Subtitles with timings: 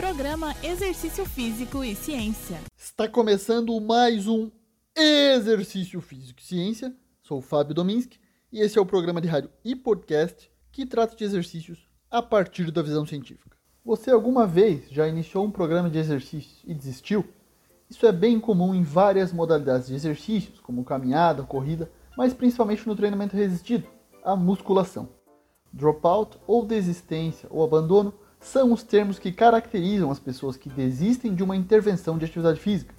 [0.00, 2.58] Programa Exercício Físico e Ciência.
[2.74, 4.50] Está começando mais um
[4.96, 6.96] Exercício Físico e Ciência.
[7.20, 8.18] Sou o Fábio Dominski
[8.50, 12.70] e esse é o programa de rádio e podcast que trata de exercícios a partir
[12.70, 13.58] da visão científica.
[13.84, 17.22] Você alguma vez já iniciou um programa de exercícios e desistiu?
[17.90, 22.96] Isso é bem comum em várias modalidades de exercícios, como caminhada, corrida, mas principalmente no
[22.96, 23.86] treinamento resistido,
[24.24, 25.10] a musculação.
[25.70, 31.42] Dropout ou desistência ou abandono são os termos que caracterizam as pessoas que desistem de
[31.42, 32.94] uma intervenção de atividade física.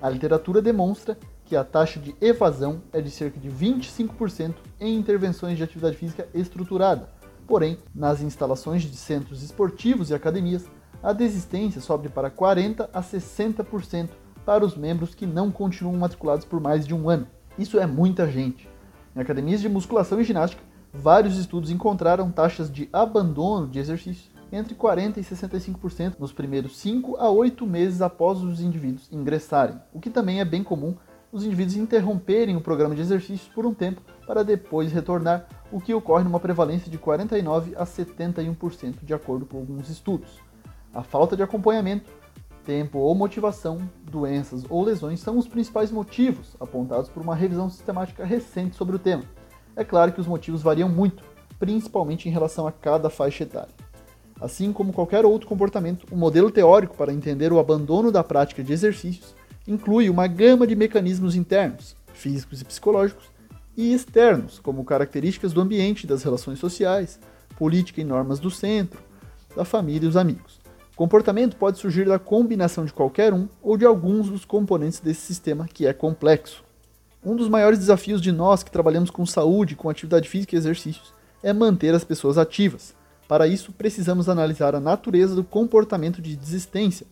[0.00, 5.58] A literatura demonstra que a taxa de evasão é de cerca de 25% em intervenções
[5.58, 7.10] de atividade física estruturada.
[7.46, 10.64] Porém, nas instalações de centros esportivos e academias,
[11.02, 14.08] a desistência sobe para 40 a 60%
[14.46, 17.26] para os membros que não continuam matriculados por mais de um ano.
[17.58, 18.68] Isso é muita gente.
[19.14, 24.74] Em academias de musculação e ginástica, vários estudos encontraram taxas de abandono de exercícios entre
[24.74, 30.08] 40% e 65% nos primeiros 5 a 8 meses após os indivíduos ingressarem, o que
[30.08, 30.94] também é bem comum
[31.32, 35.92] os indivíduos interromperem o programa de exercícios por um tempo para depois retornar, o que
[35.92, 40.38] ocorre numa prevalência de 49 a 71% de acordo com alguns estudos.
[40.94, 42.08] A falta de acompanhamento,
[42.64, 48.24] tempo ou motivação, doenças ou lesões são os principais motivos apontados por uma revisão sistemática
[48.24, 49.24] recente sobre o tema.
[49.74, 51.24] É claro que os motivos variam muito,
[51.58, 53.83] principalmente em relação a cada faixa etária.
[54.44, 58.74] Assim como qualquer outro comportamento, o modelo teórico para entender o abandono da prática de
[58.74, 59.34] exercícios
[59.66, 63.24] inclui uma gama de mecanismos internos, físicos e psicológicos,
[63.74, 67.18] e externos, como características do ambiente, das relações sociais,
[67.56, 69.00] política e normas do centro,
[69.56, 70.60] da família e os amigos.
[70.92, 75.22] O comportamento pode surgir da combinação de qualquer um ou de alguns dos componentes desse
[75.22, 76.62] sistema que é complexo.
[77.24, 81.14] Um dos maiores desafios de nós que trabalhamos com saúde, com atividade física e exercícios
[81.42, 82.94] é manter as pessoas ativas.
[83.26, 87.06] Para isso, precisamos analisar a natureza do comportamento de desistência,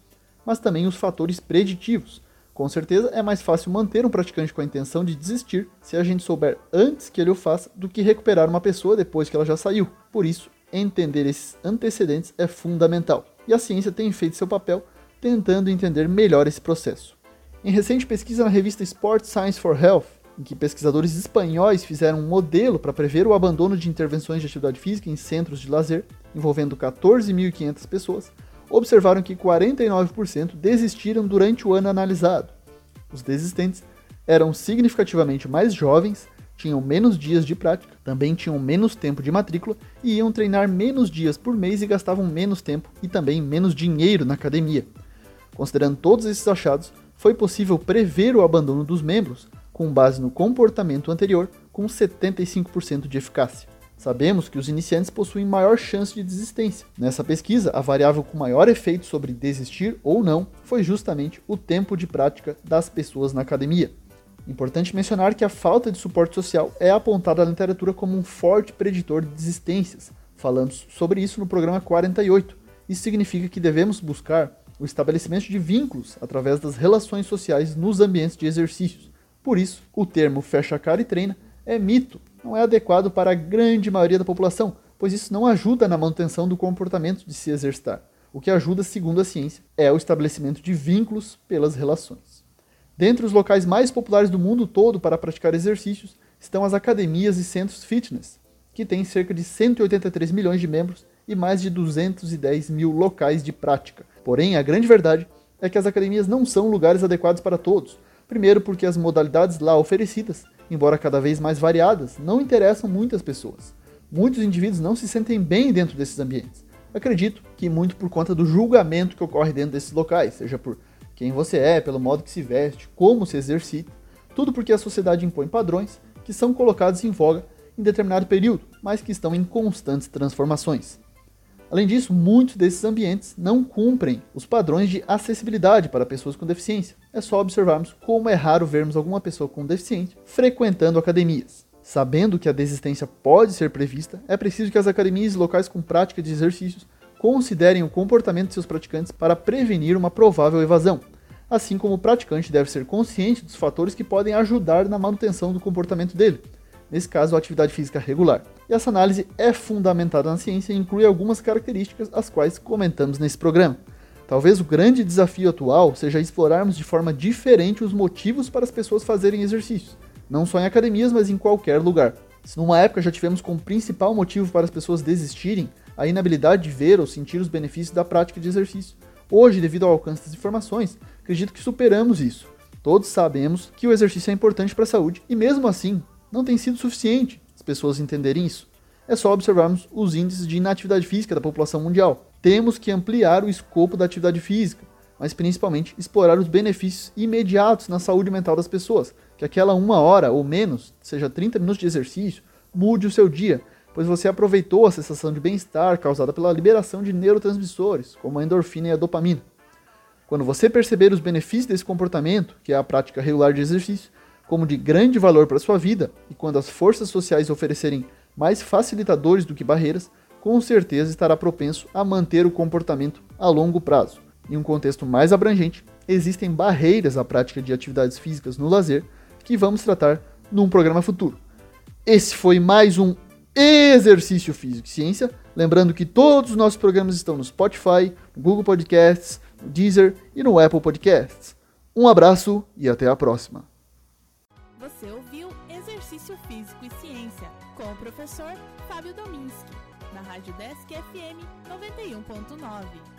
[0.45, 2.23] mas também os fatores preditivos.
[2.53, 6.05] Com certeza, é mais fácil manter um praticante com a intenção de desistir se a
[6.05, 9.47] gente souber antes que ele o faça do que recuperar uma pessoa depois que ela
[9.47, 9.89] já saiu.
[10.13, 13.25] Por isso, entender esses antecedentes é fundamental.
[13.49, 14.85] E a ciência tem feito seu papel
[15.21, 17.17] tentando entender melhor esse processo.
[17.65, 20.05] Em recente pesquisa na revista Sport Science for Health,
[20.39, 24.81] em que pesquisadores espanhóis fizeram um modelo para prever o abandono de intervenções de atividade
[24.81, 26.05] física em centros de lazer,
[26.35, 28.33] envolvendo 14.500 pessoas,
[28.71, 32.53] observaram que 49% desistiram durante o ano analisado.
[33.13, 33.83] Os desistentes
[34.27, 36.27] eram significativamente mais jovens,
[36.57, 41.11] tinham menos dias de prática, também tinham menos tempo de matrícula e iam treinar menos
[41.11, 44.87] dias por mês e gastavam menos tempo e também menos dinheiro na academia.
[45.55, 51.11] Considerando todos esses achados, foi possível prever o abandono dos membros com base no comportamento
[51.11, 53.69] anterior com 75% de eficácia.
[53.97, 56.87] Sabemos que os iniciantes possuem maior chance de desistência.
[56.99, 61.97] Nessa pesquisa, a variável com maior efeito sobre desistir ou não foi justamente o tempo
[61.97, 63.93] de prática das pessoas na academia.
[64.49, 68.73] Importante mencionar que a falta de suporte social é apontada na literatura como um forte
[68.73, 70.11] preditor de desistências.
[70.35, 72.59] Falamos sobre isso no programa 48.
[72.89, 74.51] Isso significa que devemos buscar
[74.81, 79.12] o estabelecimento de vínculos através das relações sociais nos ambientes de exercícios.
[79.43, 81.37] Por isso, o termo fecha a cara e treina
[81.67, 85.89] é mito, não é adequado para a grande maioria da população, pois isso não ajuda
[85.89, 88.03] na manutenção do comportamento de se exercitar.
[88.33, 92.45] O que ajuda, segundo a ciência, é o estabelecimento de vínculos pelas relações.
[92.97, 97.45] Dentre os locais mais populares do mundo todo para praticar exercícios estão as academias e
[97.45, 98.39] centros fitness,
[98.73, 103.53] que têm cerca de 183 milhões de membros e mais de 210 mil locais de
[103.53, 104.05] prática.
[104.25, 105.27] Porém, a grande verdade
[105.61, 107.99] é que as academias não são lugares adequados para todos.
[108.29, 113.75] Primeiro, porque as modalidades lá oferecidas, embora cada vez mais variadas, não interessam muitas pessoas.
[114.11, 116.65] Muitos indivíduos não se sentem bem dentro desses ambientes.
[116.95, 120.79] Acredito que muito por conta do julgamento que ocorre dentro desses locais, seja por
[121.15, 123.93] quem você é, pelo modo que se veste, como se exercita,
[124.35, 127.45] tudo porque a sociedade impõe padrões que são colocados em voga
[127.77, 131.01] em determinado período, mas que estão em constantes transformações.
[131.73, 136.95] Além disso, muitos desses ambientes não cumprem os padrões de acessibilidade para pessoas com deficiência.
[137.11, 141.65] É só observarmos como é raro vermos alguma pessoa com deficiente frequentando academias.
[141.83, 146.21] Sabendo que a desistência pode ser prevista, é preciso que as academias locais com prática
[146.21, 146.87] de exercícios
[147.19, 151.01] considerem o comportamento de seus praticantes para prevenir uma provável evasão,
[151.49, 155.61] assim como o praticante deve ser consciente dos fatores que podem ajudar na manutenção do
[155.61, 156.39] comportamento dele,
[156.93, 158.43] nesse caso a atividade física regular.
[158.69, 163.39] E essa análise é fundamentada na ciência e inclui algumas características as quais comentamos nesse
[163.39, 163.79] programa.
[164.29, 169.03] Talvez o grande desafio atual seja explorarmos de forma diferente os motivos para as pessoas
[169.03, 169.97] fazerem exercícios,
[170.29, 172.15] não só em academias, mas em qualquer lugar.
[172.45, 176.71] Se numa época já tivemos como principal motivo para as pessoas desistirem a inabilidade de
[176.71, 178.97] ver ou sentir os benefícios da prática de exercício.
[179.31, 182.47] Hoje, devido ao alcance das informações, acredito que superamos isso.
[182.83, 186.57] Todos sabemos que o exercício é importante para a saúde e, mesmo assim, não tem
[186.57, 188.69] sido suficiente as pessoas entenderem isso.
[189.07, 192.33] É só observarmos os índices de inatividade física da população mundial.
[192.41, 194.85] Temos que ampliar o escopo da atividade física,
[195.19, 199.15] mas principalmente explorar os benefícios imediatos na saúde mental das pessoas.
[199.37, 202.43] Que aquela uma hora ou menos, seja 30 minutos de exercício,
[202.75, 203.61] mude o seu dia,
[203.95, 208.89] pois você aproveitou a sensação de bem-estar causada pela liberação de neurotransmissores, como a endorfina
[208.89, 209.43] e a dopamina.
[210.27, 214.11] Quando você perceber os benefícios desse comportamento, que é a prática regular de exercício,
[214.53, 218.05] como de grande valor para sua vida, e quando as forças sociais oferecerem
[218.37, 220.11] mais facilitadores do que barreiras,
[220.43, 224.21] com certeza estará propenso a manter o comportamento a longo prazo.
[224.51, 229.03] Em um contexto mais abrangente, existem barreiras à prática de atividades físicas no lazer
[229.43, 230.21] que vamos tratar
[230.53, 231.39] num programa futuro.
[232.05, 233.17] Esse foi mais um
[233.57, 235.31] Exercício Físico e Ciência.
[235.57, 240.43] Lembrando que todos os nossos programas estão no Spotify, no Google Podcasts, no Deezer e
[240.43, 241.57] no Apple Podcasts.
[241.97, 243.72] Um abraço e até a próxima.
[246.13, 248.53] Exercício Físico e Ciência com o professor
[248.87, 249.73] Fábio Dominski,
[250.13, 253.12] na Rádio Desk FM 91.9.